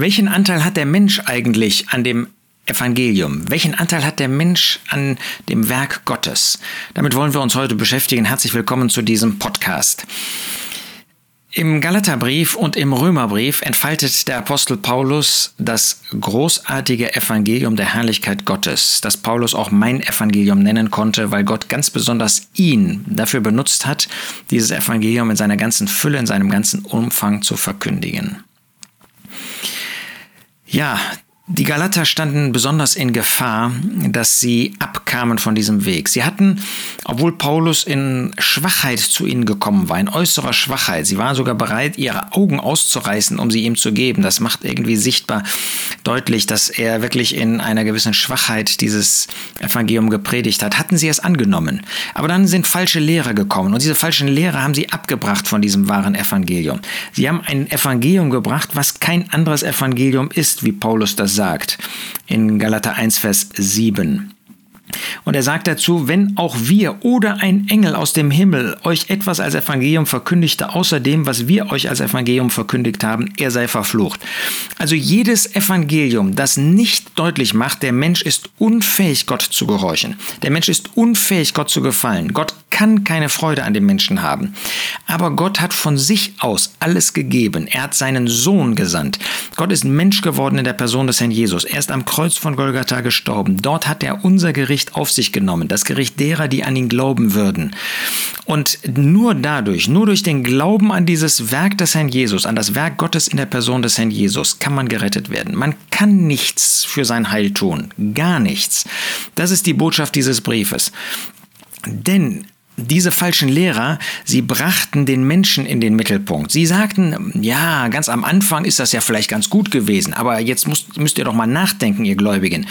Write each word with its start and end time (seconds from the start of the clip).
Welchen 0.00 0.28
Anteil 0.28 0.64
hat 0.64 0.78
der 0.78 0.86
Mensch 0.86 1.20
eigentlich 1.26 1.90
an 1.90 2.04
dem 2.04 2.28
Evangelium? 2.64 3.50
Welchen 3.50 3.74
Anteil 3.74 4.02
hat 4.02 4.18
der 4.18 4.28
Mensch 4.28 4.80
an 4.88 5.18
dem 5.50 5.68
Werk 5.68 6.06
Gottes? 6.06 6.58
Damit 6.94 7.14
wollen 7.14 7.34
wir 7.34 7.42
uns 7.42 7.54
heute 7.54 7.74
beschäftigen. 7.74 8.24
Herzlich 8.24 8.54
willkommen 8.54 8.88
zu 8.88 9.02
diesem 9.02 9.38
Podcast. 9.38 10.06
Im 11.52 11.82
Galaterbrief 11.82 12.54
und 12.54 12.76
im 12.76 12.94
Römerbrief 12.94 13.60
entfaltet 13.60 14.26
der 14.26 14.38
Apostel 14.38 14.78
Paulus 14.78 15.52
das 15.58 16.00
großartige 16.18 17.14
Evangelium 17.14 17.76
der 17.76 17.92
Herrlichkeit 17.92 18.46
Gottes, 18.46 19.02
das 19.02 19.18
Paulus 19.18 19.54
auch 19.54 19.70
mein 19.70 20.02
Evangelium 20.02 20.62
nennen 20.62 20.90
konnte, 20.90 21.30
weil 21.30 21.44
Gott 21.44 21.68
ganz 21.68 21.90
besonders 21.90 22.48
ihn 22.54 23.04
dafür 23.06 23.40
benutzt 23.40 23.84
hat, 23.84 24.08
dieses 24.50 24.70
Evangelium 24.70 25.28
in 25.28 25.36
seiner 25.36 25.58
ganzen 25.58 25.88
Fülle, 25.88 26.18
in 26.18 26.26
seinem 26.26 26.48
ganzen 26.48 26.86
Umfang 26.86 27.42
zu 27.42 27.58
verkündigen. 27.58 28.44
Ja, 30.70 30.98
die 31.48 31.64
Galater 31.64 32.04
standen 32.04 32.52
besonders 32.52 32.94
in 32.94 33.12
Gefahr, 33.12 33.72
dass 34.08 34.38
sie 34.38 34.76
abkamen 35.10 35.38
von 35.38 35.54
diesem 35.54 35.84
Weg. 35.84 36.08
Sie 36.08 36.22
hatten, 36.22 36.60
obwohl 37.04 37.32
Paulus 37.32 37.82
in 37.82 38.32
Schwachheit 38.38 39.00
zu 39.00 39.26
ihnen 39.26 39.44
gekommen 39.44 39.88
war, 39.88 39.98
in 39.98 40.08
äußerer 40.08 40.52
Schwachheit, 40.52 41.06
sie 41.06 41.18
waren 41.18 41.34
sogar 41.34 41.56
bereit, 41.56 41.98
ihre 41.98 42.32
Augen 42.32 42.60
auszureißen, 42.60 43.38
um 43.38 43.50
sie 43.50 43.64
ihm 43.64 43.76
zu 43.76 43.92
geben. 43.92 44.22
Das 44.22 44.38
macht 44.38 44.64
irgendwie 44.64 44.96
sichtbar 44.96 45.42
deutlich, 46.04 46.46
dass 46.46 46.68
er 46.70 47.02
wirklich 47.02 47.34
in 47.34 47.60
einer 47.60 47.84
gewissen 47.84 48.14
Schwachheit 48.14 48.80
dieses 48.80 49.26
Evangelium 49.58 50.10
gepredigt 50.10 50.62
hat. 50.62 50.78
Hatten 50.78 50.96
sie 50.96 51.08
es 51.08 51.18
angenommen. 51.18 51.82
Aber 52.14 52.28
dann 52.28 52.46
sind 52.46 52.66
falsche 52.66 53.00
Lehrer 53.00 53.34
gekommen 53.34 53.74
und 53.74 53.82
diese 53.82 53.96
falschen 53.96 54.28
Lehrer 54.28 54.62
haben 54.62 54.74
sie 54.74 54.92
abgebracht 54.92 55.48
von 55.48 55.60
diesem 55.60 55.88
wahren 55.88 56.14
Evangelium. 56.14 56.80
Sie 57.12 57.28
haben 57.28 57.40
ein 57.44 57.68
Evangelium 57.70 58.30
gebracht, 58.30 58.70
was 58.74 59.00
kein 59.00 59.28
anderes 59.32 59.62
Evangelium 59.64 60.30
ist, 60.32 60.64
wie 60.64 60.72
Paulus 60.72 61.16
das 61.16 61.34
sagt 61.34 61.78
in 62.26 62.60
Galater 62.60 62.94
1, 62.94 63.18
Vers 63.18 63.48
7. 63.54 64.34
Und 65.24 65.34
er 65.34 65.42
sagt 65.42 65.66
dazu, 65.66 66.08
wenn 66.08 66.36
auch 66.36 66.56
wir 66.58 67.04
oder 67.04 67.38
ein 67.40 67.66
Engel 67.68 67.94
aus 67.94 68.12
dem 68.12 68.30
Himmel 68.30 68.76
euch 68.84 69.10
etwas 69.10 69.40
als 69.40 69.54
Evangelium 69.54 70.06
verkündigte, 70.06 70.74
außer 70.74 71.00
dem, 71.00 71.26
was 71.26 71.48
wir 71.48 71.70
euch 71.70 71.88
als 71.88 72.00
Evangelium 72.00 72.50
verkündigt 72.50 73.04
haben, 73.04 73.32
er 73.36 73.50
sei 73.50 73.68
verflucht. 73.68 74.20
Also 74.78 74.94
jedes 74.94 75.54
Evangelium, 75.54 76.34
das 76.34 76.56
nicht 76.56 77.18
deutlich 77.18 77.54
macht, 77.54 77.82
der 77.82 77.92
Mensch 77.92 78.22
ist 78.22 78.50
unfähig, 78.58 79.26
Gott 79.26 79.42
zu 79.42 79.66
gehorchen. 79.66 80.16
Der 80.42 80.50
Mensch 80.50 80.68
ist 80.68 80.90
unfähig, 80.96 81.54
Gott 81.54 81.70
zu 81.70 81.82
gefallen. 81.82 82.32
Gott 82.32 82.54
kann 82.80 83.04
keine 83.04 83.28
Freude 83.28 83.64
an 83.64 83.74
dem 83.74 83.84
Menschen 83.84 84.22
haben. 84.22 84.54
Aber 85.06 85.32
Gott 85.32 85.60
hat 85.60 85.74
von 85.74 85.98
sich 85.98 86.32
aus 86.38 86.72
alles 86.80 87.12
gegeben. 87.12 87.66
Er 87.66 87.82
hat 87.82 87.94
seinen 87.94 88.26
Sohn 88.26 88.74
gesandt. 88.74 89.18
Gott 89.56 89.70
ist 89.70 89.84
Mensch 89.84 90.22
geworden 90.22 90.56
in 90.56 90.64
der 90.64 90.72
Person 90.72 91.06
des 91.06 91.20
Herrn 91.20 91.30
Jesus. 91.30 91.64
Er 91.64 91.78
ist 91.78 91.90
am 91.90 92.06
Kreuz 92.06 92.38
von 92.38 92.56
Golgatha 92.56 93.02
gestorben. 93.02 93.58
Dort 93.60 93.86
hat 93.86 94.02
er 94.02 94.24
unser 94.24 94.54
Gericht 94.54 94.94
auf 94.94 95.10
sich 95.10 95.30
genommen, 95.30 95.68
das 95.68 95.84
Gericht 95.84 96.18
derer, 96.18 96.48
die 96.48 96.64
an 96.64 96.74
ihn 96.74 96.88
glauben 96.88 97.34
würden. 97.34 97.76
Und 98.46 98.78
nur 98.96 99.34
dadurch, 99.34 99.86
nur 99.86 100.06
durch 100.06 100.22
den 100.22 100.42
Glauben 100.42 100.90
an 100.90 101.04
dieses 101.04 101.50
Werk 101.52 101.76
des 101.76 101.94
Herrn 101.94 102.08
Jesus, 102.08 102.46
an 102.46 102.56
das 102.56 102.74
Werk 102.74 102.96
Gottes 102.96 103.28
in 103.28 103.36
der 103.36 103.44
Person 103.44 103.82
des 103.82 103.98
Herrn 103.98 104.10
Jesus, 104.10 104.58
kann 104.58 104.74
man 104.74 104.88
gerettet 104.88 105.28
werden. 105.28 105.54
Man 105.54 105.74
kann 105.90 106.26
nichts 106.26 106.86
für 106.86 107.04
sein 107.04 107.30
Heil 107.30 107.50
tun. 107.50 107.90
Gar 108.14 108.40
nichts. 108.40 108.86
Das 109.34 109.50
ist 109.50 109.66
die 109.66 109.74
Botschaft 109.74 110.14
dieses 110.14 110.40
Briefes. 110.40 110.92
Denn 111.86 112.46
diese 112.80 113.12
falschen 113.12 113.48
Lehrer, 113.48 113.98
sie 114.24 114.42
brachten 114.42 115.06
den 115.06 115.24
Menschen 115.24 115.66
in 115.66 115.80
den 115.80 115.96
Mittelpunkt. 115.96 116.50
Sie 116.50 116.66
sagten, 116.66 117.32
ja, 117.40 117.88
ganz 117.88 118.08
am 118.08 118.24
Anfang 118.24 118.64
ist 118.64 118.78
das 118.78 118.92
ja 118.92 119.00
vielleicht 119.00 119.28
ganz 119.28 119.50
gut 119.50 119.70
gewesen, 119.70 120.14
aber 120.14 120.40
jetzt 120.40 120.68
müsst, 120.68 120.96
müsst 120.96 121.18
ihr 121.18 121.24
doch 121.24 121.34
mal 121.34 121.46
nachdenken, 121.46 122.04
ihr 122.04 122.16
Gläubigen. 122.16 122.66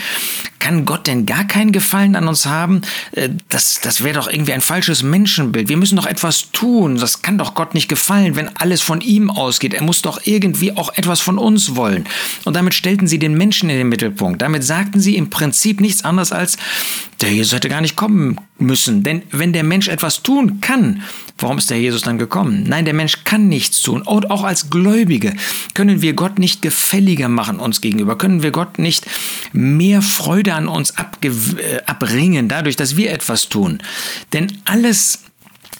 Kann 0.60 0.84
Gott 0.84 1.06
denn 1.06 1.24
gar 1.24 1.44
keinen 1.44 1.72
Gefallen 1.72 2.14
an 2.16 2.28
uns 2.28 2.44
haben? 2.44 2.82
Äh, 3.12 3.30
das, 3.48 3.80
das 3.80 4.04
wäre 4.04 4.18
doch 4.18 4.30
irgendwie 4.30 4.52
ein 4.52 4.60
falsches 4.60 5.02
Menschenbild. 5.02 5.70
Wir 5.70 5.78
müssen 5.78 5.96
doch 5.96 6.06
etwas 6.06 6.52
tun. 6.52 6.96
Das 6.96 7.22
kann 7.22 7.38
doch 7.38 7.54
Gott 7.54 7.72
nicht 7.72 7.88
gefallen, 7.88 8.36
wenn 8.36 8.54
alles 8.58 8.82
von 8.82 9.00
ihm 9.00 9.30
ausgeht. 9.30 9.72
Er 9.72 9.82
muss 9.82 10.02
doch 10.02 10.20
irgendwie 10.24 10.76
auch 10.76 10.92
etwas 10.94 11.20
von 11.20 11.38
uns 11.38 11.76
wollen. 11.76 12.04
Und 12.44 12.56
damit 12.56 12.74
stellten 12.74 13.08
sie 13.08 13.18
den 13.18 13.34
Menschen 13.34 13.70
in 13.70 13.78
den 13.78 13.88
Mittelpunkt. 13.88 14.42
Damit 14.42 14.62
sagten 14.62 15.00
sie 15.00 15.16
im 15.16 15.30
Prinzip 15.30 15.80
nichts 15.80 16.04
anderes 16.04 16.30
als, 16.30 16.58
der 17.22 17.32
Jesus 17.32 17.52
hätte 17.52 17.68
gar 17.68 17.80
nicht 17.80 17.96
kommen 17.96 18.36
müssen. 18.58 19.02
Denn 19.02 19.22
wenn 19.30 19.52
der 19.52 19.62
Mensch 19.62 19.88
etwas 19.88 20.22
tun 20.22 20.60
kann, 20.60 21.02
warum 21.38 21.58
ist 21.58 21.70
der 21.70 21.80
Jesus 21.80 22.02
dann 22.02 22.18
gekommen? 22.18 22.64
Nein, 22.66 22.84
der 22.84 22.94
Mensch 22.94 23.24
kann 23.24 23.48
nichts 23.48 23.82
tun. 23.82 24.02
Und 24.02 24.30
auch 24.30 24.44
als 24.44 24.70
Gläubige 24.70 25.34
können 25.74 26.02
wir 26.02 26.14
Gott 26.14 26.38
nicht 26.38 26.62
gefälliger 26.62 27.28
machen 27.28 27.58
uns 27.58 27.80
gegenüber. 27.80 28.16
Können 28.16 28.42
wir 28.42 28.50
Gott 28.50 28.78
nicht 28.78 29.06
mehr 29.52 30.02
Freude 30.02 30.54
an 30.54 30.68
uns 30.68 30.94
äh, 31.22 31.30
abringen, 31.86 32.48
dadurch, 32.48 32.76
dass 32.76 32.96
wir 32.96 33.12
etwas 33.12 33.48
tun. 33.48 33.78
Denn 34.32 34.58
alles, 34.64 35.20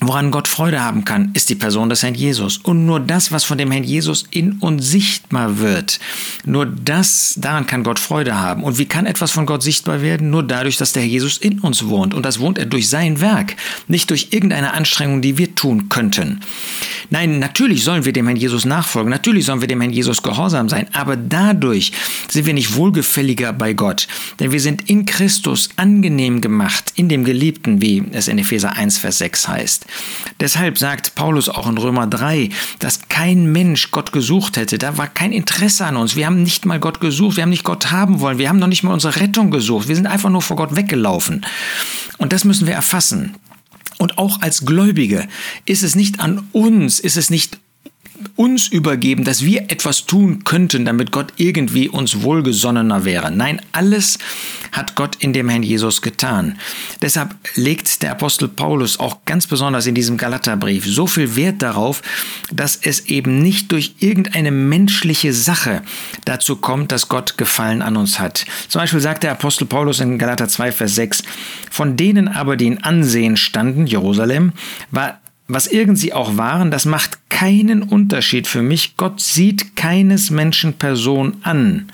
Woran 0.03 0.31
Gott 0.31 0.49
Freude 0.49 0.83
haben 0.83 1.05
kann, 1.05 1.31
ist 1.35 1.51
die 1.51 1.55
Person 1.55 1.91
des 1.91 2.03
Herrn 2.03 2.15
Jesus. 2.15 2.57
Und 2.57 2.87
nur 2.87 3.01
das, 3.01 3.33
was 3.33 3.45
von 3.45 3.59
dem 3.59 3.71
Herrn 3.71 3.85
Jesus 3.85 4.25
in 4.31 4.53
uns 4.53 4.87
sichtbar 4.87 5.59
wird, 5.59 6.01
nur 6.45 6.67
das, 6.67 7.35
daran 7.39 7.67
kann 7.67 7.83
Gott 7.83 7.99
Freude 7.99 8.39
haben. 8.39 8.63
Und 8.63 8.79
wie 8.79 8.87
kann 8.87 9.07
etwas 9.07 9.31
von 9.31 9.47
Gott 9.47 9.63
sichtbar 9.63 10.03
werden? 10.03 10.31
Nur 10.31 10.43
dadurch, 10.43 10.77
dass 10.77 10.93
der 10.93 11.03
Herr 11.03 11.09
Jesus 11.09 11.39
in 11.39 11.61
uns 11.61 11.87
wohnt. 11.87 12.15
Und 12.15 12.25
das 12.25 12.41
wohnt 12.41 12.59
er 12.59 12.67
durch 12.67 12.89
sein 12.89 13.21
Werk, 13.21 13.57
nicht 13.89 14.11
durch 14.11 14.29
irgendeine 14.31 14.73
Anstrengung, 14.73 15.23
die 15.23 15.39
wir 15.39 15.55
tun 15.55 15.89
könnten. 15.89 16.41
Nein, 17.11 17.39
natürlich 17.41 17.85
sollen 17.85 18.05
wir 18.05 18.13
dem 18.13 18.27
Herrn 18.27 18.37
Jesus 18.37 18.65
nachfolgen. 18.65 19.11
Natürlich 19.11 19.45
sollen 19.45 19.61
wir 19.61 19.69
dem 19.69 19.81
Herrn 19.81 19.93
Jesus 19.93 20.23
gehorsam 20.23 20.69
sein. 20.69 20.87
Aber 20.93 21.17
dadurch 21.17 21.93
sind 22.29 22.47
wir 22.47 22.55
nicht 22.55 22.77
wohlgefälliger 22.77 23.53
bei 23.53 23.73
Gott. 23.73 24.07
Denn 24.39 24.53
wir 24.53 24.61
sind 24.61 24.89
in 24.89 25.07
Christus 25.07 25.71
angenehm 25.77 26.41
gemacht, 26.41 26.93
in 26.95 27.09
dem 27.09 27.25
Geliebten, 27.25 27.81
wie 27.81 28.05
es 28.13 28.29
in 28.29 28.39
Epheser 28.39 28.77
1, 28.77 28.99
Vers 28.99 29.19
6 29.19 29.49
heißt. 29.49 29.87
Deshalb 30.39 30.79
sagt 30.79 31.15
Paulus 31.15 31.49
auch 31.49 31.69
in 31.69 31.79
Römer 31.79 32.07
3, 32.07 32.51
dass 32.79 33.09
kein 33.09 33.51
Mensch 33.51 33.91
Gott 33.91 34.13
gesucht 34.13 34.57
hätte. 34.57 34.79
Da 34.79 34.97
war 34.97 35.09
kein 35.09 35.33
Interesse 35.33 35.85
an 35.87 35.97
uns. 35.97 36.17
Wir 36.17 36.27
haben 36.27 36.30
nicht 36.31 36.67
mal 36.67 36.81
Gott 36.81 37.01
gesucht. 37.01 37.37
Wir 37.37 37.43
haben 37.43 37.51
nicht 37.51 37.65
Gott 37.65 37.91
haben 37.91 38.21
wollen. 38.21 38.39
Wir 38.39 38.49
haben 38.49 38.59
noch 38.59 38.67
nicht 38.67 38.83
mal 38.83 38.93
unsere 38.93 39.21
Rettung 39.21 39.51
gesucht. 39.51 39.89
Wir 39.89 39.97
sind 39.97 40.07
einfach 40.07 40.31
nur 40.31 40.43
vor 40.43 40.57
Gott 40.57 40.77
weggelaufen. 40.77 41.45
Und 42.19 42.33
das 42.33 42.45
müssen 42.45 42.67
wir 42.67 42.75
erfassen. 42.75 43.37
Und 43.99 44.19
auch 44.19 44.41
als 44.41 44.65
Gläubige 44.65 45.29
ist 45.67 45.83
es 45.83 45.95
nicht 45.95 46.21
an 46.21 46.49
uns, 46.53 47.01
ist 47.01 47.17
es 47.17 47.31
nicht 47.31 47.59
uns 48.37 48.69
übergeben, 48.69 49.25
dass 49.25 49.45
wir 49.45 49.63
etwas 49.71 50.07
tun 50.07 50.45
könnten, 50.45 50.85
damit 50.85 51.13
Gott 51.13 51.33
irgendwie 51.37 51.89
uns 51.89 52.23
wohlgesonnener 52.23 53.05
wäre. 53.05 53.31
Nein, 53.31 53.61
alles 53.73 54.19
hat 54.73 54.95
Gott 54.95 55.17
in 55.17 55.33
dem 55.33 55.49
Herrn 55.49 55.63
Jesus 55.63 56.03
getan. 56.03 56.59
Deshalb 57.03 57.35
legt 57.55 58.03
der 58.03 58.13
Apostel 58.13 58.49
Paulus 58.49 59.01
auch 59.01 59.25
ganz 59.25 59.47
besonders 59.47 59.87
in 59.87 59.95
diesem 59.95 60.17
Galaterbrief 60.17 60.87
so 60.87 61.07
viel 61.07 61.37
Wert 61.37 61.63
darauf, 61.63 62.03
dass 62.53 62.77
es 62.77 63.07
eben 63.07 63.43
nicht 63.43 63.73
durch 63.73 63.95
irgendeine 63.99 64.51
menschliche 64.51 65.33
Sache 65.33 65.83
dazu 66.25 66.57
kommt, 66.57 66.93
dass 66.93 67.09
Gott 67.09 67.37
Gefallen 67.37 67.83
an 67.83 67.97
uns 67.97 68.19
hat. 68.19 68.47
Zum 68.69 68.81
Beispiel 68.81 69.01
sagt 69.01 69.23
der 69.23 69.33
Apostel 69.33 69.67
Paulus 69.67 70.01
in 70.01 70.19
Galater 70.19 70.49
2, 70.49 70.73
Vers 70.73 70.95
6, 70.95 71.23
von 71.71 71.97
denen 71.97 72.29
aber, 72.29 72.57
die 72.57 72.67
in 72.67 72.83
Ansehen 72.83 73.37
standen, 73.37 73.87
Jerusalem, 73.87 74.53
war 74.91 75.21
was 75.53 75.67
irgend 75.67 75.99
sie 75.99 76.13
auch 76.13 76.37
waren, 76.37 76.71
das 76.71 76.85
macht 76.85 77.19
keinen 77.29 77.83
Unterschied 77.83 78.47
für 78.47 78.63
mich. 78.63 78.97
Gott 78.97 79.21
sieht 79.21 79.77
keines 79.77 80.31
Menschen 80.31 80.75
Person 80.75 81.37
an. 81.43 81.91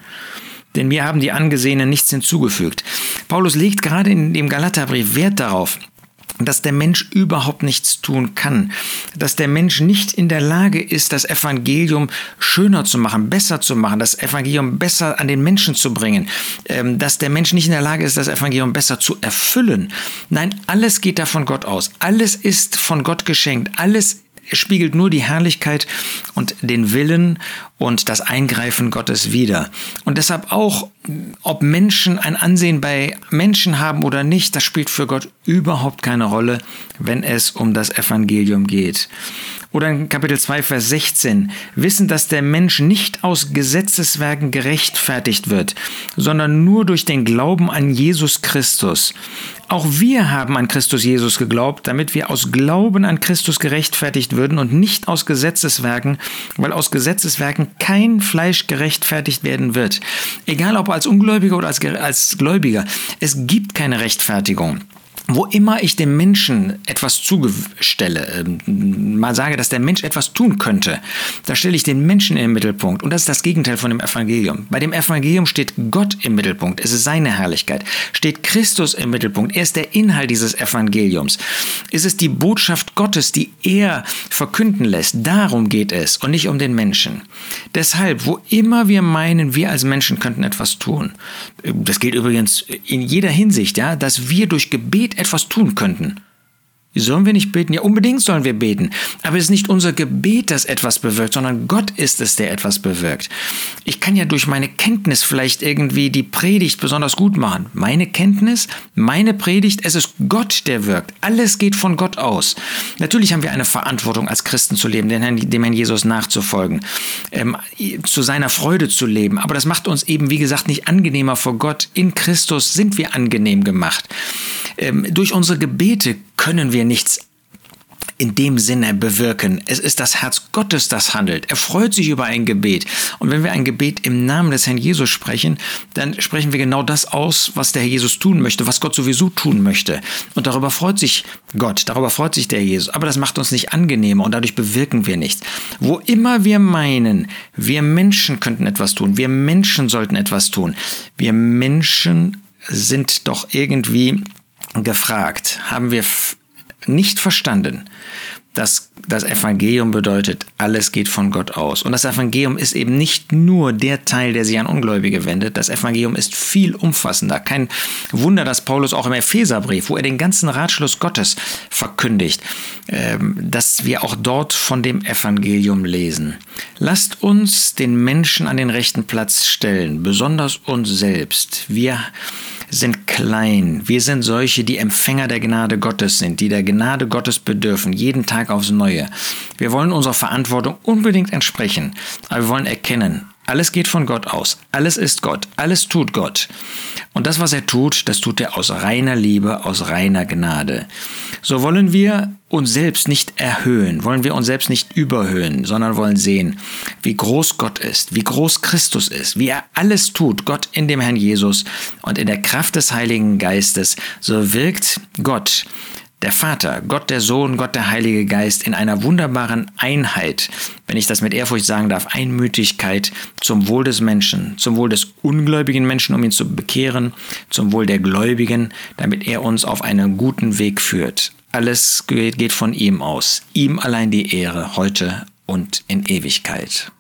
Denn 0.75 0.89
mir 0.89 1.05
haben 1.05 1.21
die 1.21 1.33
Angesehenen 1.33 1.89
nichts 1.89 2.11
hinzugefügt. 2.11 2.84
Paulus 3.28 3.55
legt 3.55 3.83
gerade 3.83 4.11
in 4.11 4.34
dem 4.34 4.49
Galaterbrief 4.49 5.15
Wert 5.15 5.41
darauf, 5.41 5.78
dass 6.39 6.63
der 6.63 6.73
Mensch 6.73 7.09
überhaupt 7.13 7.63
nichts 7.63 8.01
tun 8.01 8.35
kann, 8.35 8.73
dass 9.17 9.37
der 9.37 9.49
Mensch 9.49 9.81
nicht 9.81 10.13
in 10.13 10.29
der 10.29 10.41
Lage 10.41 10.83
ist, 10.83 11.13
das 11.13 11.25
Evangelium 11.25 12.09
schöner 12.39 12.85
zu 12.85 12.99
machen, 12.99 13.31
besser 13.31 13.61
zu 13.61 13.77
machen, 13.77 13.99
das 13.99 14.19
Evangelium 14.19 14.79
besser 14.79 15.19
an 15.19 15.29
den 15.29 15.43
Menschen 15.43 15.75
zu 15.75 15.94
bringen, 15.94 16.29
ähm, 16.67 16.99
dass 16.99 17.19
der 17.19 17.31
Mensch 17.31 17.53
nicht 17.53 17.67
in 17.67 17.73
der 17.73 17.81
Lage 17.81 18.05
ist, 18.05 18.17
das 18.17 18.29
Evangelium 18.29 18.73
besser 18.73 19.00
zu 19.00 19.17
erfüllen. 19.21 19.93
Nein, 20.29 20.55
alles 20.67 21.00
geht 21.00 21.19
da 21.19 21.27
von 21.27 21.44
Gott 21.44 21.65
aus, 21.65 21.91
alles 21.99 22.35
ist 22.37 22.77
von 22.79 23.03
Gott 23.03 23.25
geschenkt, 23.25 23.79
alles 23.79 24.23
spiegelt 24.53 24.94
nur 24.94 25.11
die 25.11 25.23
Herrlichkeit 25.23 25.87
und 26.35 26.55
den 26.61 26.93
Willen 26.93 27.39
und 27.79 28.09
das 28.09 28.21
Eingreifen 28.21 28.91
Gottes 28.91 29.32
wider. 29.32 29.71
Und 30.05 30.19
deshalb 30.19 30.53
auch 30.53 30.89
ob 31.43 31.62
Menschen 31.62 32.19
ein 32.19 32.37
Ansehen 32.37 32.81
bei 32.81 33.17
Menschen 33.31 33.79
haben 33.79 34.05
oder 34.05 34.25
nicht, 34.25 34.56
das 34.56 34.64
spielt 34.64 34.91
für 34.91 35.06
Gott 35.06 35.29
überhaupt 35.44 36.03
keine 36.03 36.25
Rolle, 36.25 36.58
wenn 36.99 37.23
es 37.23 37.50
um 37.50 37.75
das 37.75 37.91
Evangelium 37.91 38.67
geht. 38.67 39.08
Oder 39.73 39.91
in 39.91 40.08
Kapitel 40.08 40.38
2, 40.38 40.62
Vers 40.62 40.88
16, 40.88 41.50
wissen, 41.75 42.08
dass 42.08 42.29
der 42.29 42.41
Mensch 42.41 42.81
nicht 42.81 43.25
aus 43.25 43.53
Gesetzeswerken 43.53 44.50
gerechtfertigt 44.50 45.50
wird, 45.50 45.75
sondern 46.17 46.64
nur 46.64 46.87
durch 46.87 47.05
den 47.05 47.26
Glauben 47.26 47.70
an 47.70 47.91
Jesus 47.91 48.41
Christus. 48.41 49.12
Auch 49.69 49.85
wir 49.88 50.31
haben 50.31 50.56
an 50.56 50.69
Christus 50.69 51.03
Jesus 51.03 51.38
geglaubt, 51.38 51.88
damit 51.88 52.14
wir 52.14 52.31
aus 52.31 52.53
Glauben 52.53 53.05
an 53.05 53.19
Christus 53.19 53.58
gerechtfertigt 53.58 54.37
würden 54.37 54.58
und 54.58 54.73
nicht 54.73 55.08
aus 55.08 55.26
Gesetzeswerken, 55.26 56.19
weil 56.56 56.73
aus 56.73 56.93
Gesetzeswerken 56.93 57.67
kein 57.81 58.20
Fleisch 58.20 58.69
gerechtfertigt 58.69 59.43
werden 59.43 59.75
wird. 59.75 60.00
Egal 60.47 60.76
ob 60.76 60.88
als 60.96 61.06
Ungläubiger 61.06 61.56
oder 61.56 61.69
als, 61.69 61.84
als 61.84 62.37
Gläubiger, 62.38 62.84
es 63.20 63.37
gibt 63.46 63.75
keine 63.75 64.00
Rechtfertigung 64.00 64.81
wo 65.28 65.44
immer 65.46 65.82
ich 65.82 65.96
dem 65.96 66.17
Menschen 66.17 66.78
etwas 66.87 67.20
zugestelle, 67.20 68.44
ähm, 68.67 69.19
mal 69.19 69.34
sage, 69.34 69.56
dass 69.56 69.69
der 69.69 69.81
Mensch 69.81 70.05
etwas 70.05 70.32
tun 70.32 70.58
könnte, 70.58 71.00
da 71.46 71.56
stelle 71.56 71.75
ich 71.75 71.82
den 71.82 72.06
Menschen 72.06 72.37
in 72.37 72.44
den 72.44 72.52
Mittelpunkt. 72.52 73.02
Und 73.02 73.11
das 73.11 73.23
ist 73.23 73.28
das 73.28 73.43
Gegenteil 73.43 73.76
von 73.76 73.90
dem 73.90 74.00
Evangelium. 74.00 74.67
Bei 74.70 74.78
dem 74.78 74.93
Evangelium 74.93 75.46
steht 75.46 75.73
Gott 75.90 76.17
im 76.23 76.37
Mittelpunkt. 76.37 76.81
Es 76.81 76.93
ist 76.93 77.05
seine 77.05 77.37
Herrlichkeit. 77.37 77.84
Steht 78.12 78.44
Christus 78.44 78.94
im 78.94 79.11
Mittelpunkt. 79.11 79.56
Er 79.56 79.62
ist 79.62 79.75
der 79.75 79.94
Inhalt 79.94 80.31
dieses 80.31 80.55
Evangeliums. 80.55 81.38
Es 81.90 82.05
ist 82.05 82.20
die 82.20 82.29
Botschaft 82.29 82.94
Gottes, 82.94 83.32
die 83.32 83.50
er 83.64 84.05
verkünden 84.31 84.84
lässt. 84.84 85.17
Darum 85.26 85.69
geht 85.69 85.90
es 85.90 86.19
und 86.19 86.31
nicht 86.31 86.46
um 86.46 86.58
den 86.58 86.75
Menschen. 86.75 87.22
Deshalb, 87.75 88.26
wo 88.26 88.40
immer 88.49 88.87
wir 88.87 89.02
meinen, 89.02 89.55
wir 89.56 89.70
als 89.70 89.82
Menschen 89.82 90.20
könnten 90.20 90.44
etwas 90.44 90.79
tun, 90.79 91.12
das 91.64 91.99
gilt 91.99 92.14
übrigens 92.14 92.64
in 92.87 93.02
jeder 93.02 93.31
Hinsicht, 93.31 93.76
ja, 93.76 93.96
dass 93.96 94.29
wir 94.29 94.46
durch 94.46 94.70
Gebet 94.70 95.16
etwas 95.17 95.49
tun 95.49 95.75
könnten. 95.75 96.21
Sollen 96.99 97.27
wir 97.27 97.35
nicht 97.35 97.53
beten? 97.53 97.75
Ja, 97.75 97.83
unbedingt 97.83 98.23
sollen 98.23 98.45
wir 98.45 98.55
beten. 98.55 98.91
Aber 99.23 99.37
es 99.37 99.45
ist 99.45 99.51
nicht 99.51 99.69
unser 99.69 99.93
Gebet, 99.93 100.51
das 100.51 100.65
etwas 100.65 100.99
bewirkt, 100.99 101.35
sondern 101.35 101.69
Gott 101.69 101.91
ist 101.91 102.23
es, 102.23 102.37
der 102.37 102.51
etwas 102.51 102.79
bewirkt. 102.79 103.29
Ich 103.85 104.01
kann 104.01 104.17
ja 104.17 104.25
durch 104.25 104.47
meine 104.47 104.69
Kenntnis 104.69 105.23
vielleicht 105.23 105.63
irgendwie 105.63 106.09
die 106.09 106.23
Predigt 106.23 106.81
besonders 106.81 107.15
gut 107.15 107.37
machen. 107.37 107.67
Meine 107.75 108.07
Kenntnis, 108.07 108.67
meine 108.95 109.35
Predigt, 109.35 109.81
es 109.85 109.95
ist 109.95 110.15
Gott, 110.27 110.63
der 110.67 110.87
wirkt. 110.87 111.13
Alles 111.21 111.59
geht 111.59 111.77
von 111.77 111.97
Gott 111.97 112.17
aus. 112.17 112.57
Natürlich 112.99 113.35
haben 113.35 113.43
wir 113.43 113.53
eine 113.53 113.67
Verantwortung, 113.67 114.29
als 114.29 114.45
Christen 114.45 114.77
zu 114.77 114.89
leben, 114.89 115.11
dem 115.11 115.63
Herrn 115.63 115.73
Jesus 115.75 116.07
nachzufolgen, 116.07 116.81
ähm, 117.31 117.57
zu 118.05 118.23
seiner 118.23 118.49
Freude 118.49 118.89
zu 118.89 119.05
leben. 119.05 119.39
Aber 119.39 119.53
das 119.53 119.67
macht 119.67 119.87
uns 119.87 120.05
eben, 120.05 120.31
wie 120.31 120.39
gesagt, 120.39 120.67
nicht 120.67 120.89
angenehmer 120.89 121.37
vor 121.37 121.59
Gott. 121.59 121.89
In 121.93 122.15
Christus 122.15 122.73
sind 122.73 122.97
wir 122.97 123.15
angenehm 123.15 123.65
gemacht. 123.65 124.09
Ähm, 124.78 125.06
durch 125.12 125.32
unsere 125.32 125.58
Gebete 125.58 126.17
können 126.37 126.73
wir 126.73 126.84
nichts 126.84 127.20
in 128.19 128.34
dem 128.34 128.58
Sinne 128.58 128.94
bewirken. 128.94 129.61
Es 129.67 129.78
ist 129.78 130.00
das 130.00 130.23
Herz 130.23 130.49
Gottes, 130.52 130.88
das 130.88 131.12
handelt. 131.12 131.50
Er 131.50 131.56
freut 131.56 131.93
sich 131.93 132.08
über 132.08 132.25
ein 132.25 132.46
Gebet. 132.46 132.87
Und 133.19 133.31
wenn 133.31 133.44
wir 133.44 133.52
ein 133.52 133.64
Gebet 133.64 134.06
im 134.06 134.25
Namen 134.25 134.50
des 134.50 134.67
Herrn 134.67 134.78
Jesus 134.78 135.11
sprechen, 135.11 135.58
dann 135.93 136.19
sprechen 136.20 136.52
wir 136.52 136.58
genau 136.58 136.82
das 136.82 137.05
aus, 137.06 137.52
was 137.55 137.73
der 137.73 137.82
Herr 137.82 137.88
Jesus 137.88 138.19
tun 138.19 138.40
möchte, 138.40 138.67
was 138.67 138.81
Gott 138.81 138.94
sowieso 138.94 139.28
tun 139.28 139.62
möchte. 139.62 140.00
Und 140.34 140.46
darüber 140.46 140.70
freut 140.70 140.99
sich 140.99 141.25
Gott, 141.58 141.82
darüber 141.87 142.08
freut 142.08 142.34
sich 142.34 142.49
der 142.49 142.64
Jesus. 142.64 142.88
Aber 142.88 143.06
das 143.06 143.19
macht 143.19 143.38
uns 143.38 143.52
nicht 143.52 143.75
angenehmer 143.75 144.25
und 144.25 144.32
dadurch 144.32 144.55
bewirken 144.55 145.06
wir 145.06 145.19
nichts. 145.19 145.43
Wo 145.79 145.99
immer 146.06 146.44
wir 146.44 146.58
meinen, 146.58 147.29
wir 147.55 147.82
Menschen 147.82 148.40
könnten 148.40 148.67
etwas 148.67 148.94
tun, 148.94 149.19
wir 149.19 149.29
Menschen 149.29 149.90
sollten 149.90 150.17
etwas 150.17 150.50
tun, 150.50 150.75
wir 151.19 151.34
Menschen 151.34 152.43
sind 152.69 153.29
doch 153.29 153.49
irgendwie 153.52 154.22
gefragt, 154.84 155.61
haben 155.70 155.90
wir 155.90 156.05
nicht 156.87 157.19
verstanden, 157.19 157.88
dass 158.56 158.90
das 159.06 159.23
Evangelium 159.23 159.90
bedeutet, 159.90 160.46
alles 160.56 160.90
geht 160.90 161.08
von 161.08 161.31
Gott 161.31 161.52
aus. 161.52 161.82
Und 161.82 161.93
das 161.93 162.06
Evangelium 162.06 162.56
ist 162.56 162.75
eben 162.75 162.96
nicht 162.96 163.31
nur 163.31 163.75
der 163.75 164.06
Teil, 164.06 164.32
der 164.32 164.46
sich 164.46 164.58
an 164.58 164.67
Ungläubige 164.67 165.26
wendet. 165.26 165.58
Das 165.58 165.69
Evangelium 165.69 166.17
ist 166.17 166.34
viel 166.34 166.75
umfassender. 166.75 167.38
Kein 167.38 167.69
Wunder, 168.12 168.44
dass 168.44 168.62
Paulus 168.62 168.94
auch 168.94 169.06
im 169.06 169.12
Epheserbrief, 169.12 169.90
wo 169.90 169.96
er 169.96 170.02
den 170.02 170.17
ganzen 170.17 170.49
Ratschluss 170.49 170.99
Gottes 170.99 171.37
verkündigt, 171.69 172.43
ähm, 172.88 173.37
dass 173.38 173.84
wir 173.84 174.02
auch 174.02 174.17
dort 174.17 174.55
von 174.55 174.82
dem 174.82 175.05
Evangelium 175.05 175.84
lesen. 175.84 176.37
Lasst 176.79 177.22
uns 177.22 177.75
den 177.75 178.02
Menschen 178.02 178.46
an 178.46 178.56
den 178.56 178.70
rechten 178.70 179.05
Platz 179.05 179.46
stellen, 179.46 180.02
besonders 180.02 180.56
uns 180.64 180.88
selbst. 180.88 181.67
Wir 181.69 182.00
sind 182.71 183.07
klein. 183.07 183.83
Wir 183.85 184.01
sind 184.01 184.23
solche, 184.23 184.65
die 184.65 184.79
Empfänger 184.79 185.29
der 185.29 185.41
Gnade 185.41 185.79
Gottes 185.79 186.19
sind, 186.19 186.41
die 186.41 186.49
der 186.49 186.63
Gnade 186.63 187.07
Gottes 187.07 187.39
bedürfen, 187.39 187.93
jeden 187.93 188.27
Tag 188.27 188.51
aufs 188.51 188.71
Neue. 188.71 189.09
Wir 189.59 189.73
wollen 189.73 189.93
unserer 189.93 190.15
Verantwortung 190.15 190.77
unbedingt 190.83 191.33
entsprechen, 191.33 191.95
aber 192.29 192.43
wir 192.43 192.49
wollen 192.49 192.67
erkennen, 192.67 193.27
alles 193.46 193.72
geht 193.72 193.88
von 193.88 194.06
Gott 194.06 194.26
aus. 194.26 194.58
Alles 194.72 194.96
ist 194.96 195.22
Gott. 195.22 195.46
Alles 195.56 195.87
tut 195.88 196.12
Gott. 196.12 196.48
Und 197.12 197.26
das, 197.26 197.38
was 197.38 197.52
er 197.52 197.64
tut, 197.64 198.08
das 198.08 198.20
tut 198.20 198.40
er 198.40 198.58
aus 198.58 198.70
reiner 198.70 199.16
Liebe, 199.16 199.64
aus 199.64 199.88
reiner 199.88 200.26
Gnade. 200.26 200.87
So 201.43 201.62
wollen 201.62 201.93
wir 201.93 202.34
uns 202.48 202.72
selbst 202.72 203.08
nicht 203.08 203.34
erhöhen, 203.37 204.04
wollen 204.04 204.25
wir 204.25 204.34
uns 204.34 204.46
selbst 204.46 204.69
nicht 204.69 204.96
überhöhen, 204.96 205.64
sondern 205.64 205.96
wollen 205.96 206.16
sehen, 206.16 206.58
wie 207.02 207.16
groß 207.16 207.56
Gott 207.56 207.78
ist, 207.78 208.14
wie 208.14 208.22
groß 208.22 208.62
Christus 208.62 209.08
ist, 209.08 209.38
wie 209.38 209.48
er 209.48 209.64
alles 209.75 210.12
tut, 210.12 210.44
Gott 210.44 210.69
in 210.72 210.88
dem 210.88 211.00
Herrn 211.00 211.16
Jesus 211.16 211.64
und 212.02 212.19
in 212.19 212.26
der 212.26 212.43
Kraft 212.43 212.76
des 212.76 212.93
Heiligen 212.93 213.38
Geistes, 213.38 213.96
so 214.20 214.52
wirkt 214.52 215.00
Gott 215.22 215.64
der 216.23 216.33
Vater, 216.33 216.83
Gott 216.87 217.11
der 217.11 217.21
Sohn, 217.21 217.57
Gott 217.57 217.75
der 217.75 217.91
Heilige 217.91 218.25
Geist 218.25 218.67
in 218.67 218.75
einer 218.75 219.03
wunderbaren 219.03 219.71
Einheit, 219.77 220.49
wenn 220.87 220.97
ich 220.97 221.07
das 221.07 221.21
mit 221.21 221.35
Ehrfurcht 221.35 221.67
sagen 221.67 221.89
darf, 221.89 222.07
Einmütigkeit 222.09 223.13
zum 223.41 223.69
Wohl 223.69 223.85
des 223.85 224.01
Menschen, 224.01 224.57
zum 224.57 224.77
Wohl 224.77 224.89
des 224.89 225.09
ungläubigen 225.23 225.87
Menschen, 225.87 226.15
um 226.15 226.25
ihn 226.25 226.31
zu 226.31 226.55
bekehren, 226.55 227.13
zum 227.51 227.73
Wohl 227.73 227.87
der 227.87 227.99
Gläubigen, 227.99 228.73
damit 228.97 229.27
er 229.27 229.43
uns 229.43 229.65
auf 229.65 229.83
einen 229.83 230.17
guten 230.17 230.59
Weg 230.59 230.81
führt. 230.81 231.33
Alles 231.53 232.05
geht 232.07 232.53
von 232.53 232.73
ihm 232.73 233.03
aus. 233.03 233.43
Ihm 233.53 233.79
allein 233.79 234.11
die 234.11 234.35
Ehre 234.35 234.77
heute 234.77 235.27
und 235.47 235.85
in 235.87 236.05
Ewigkeit. 236.05 236.91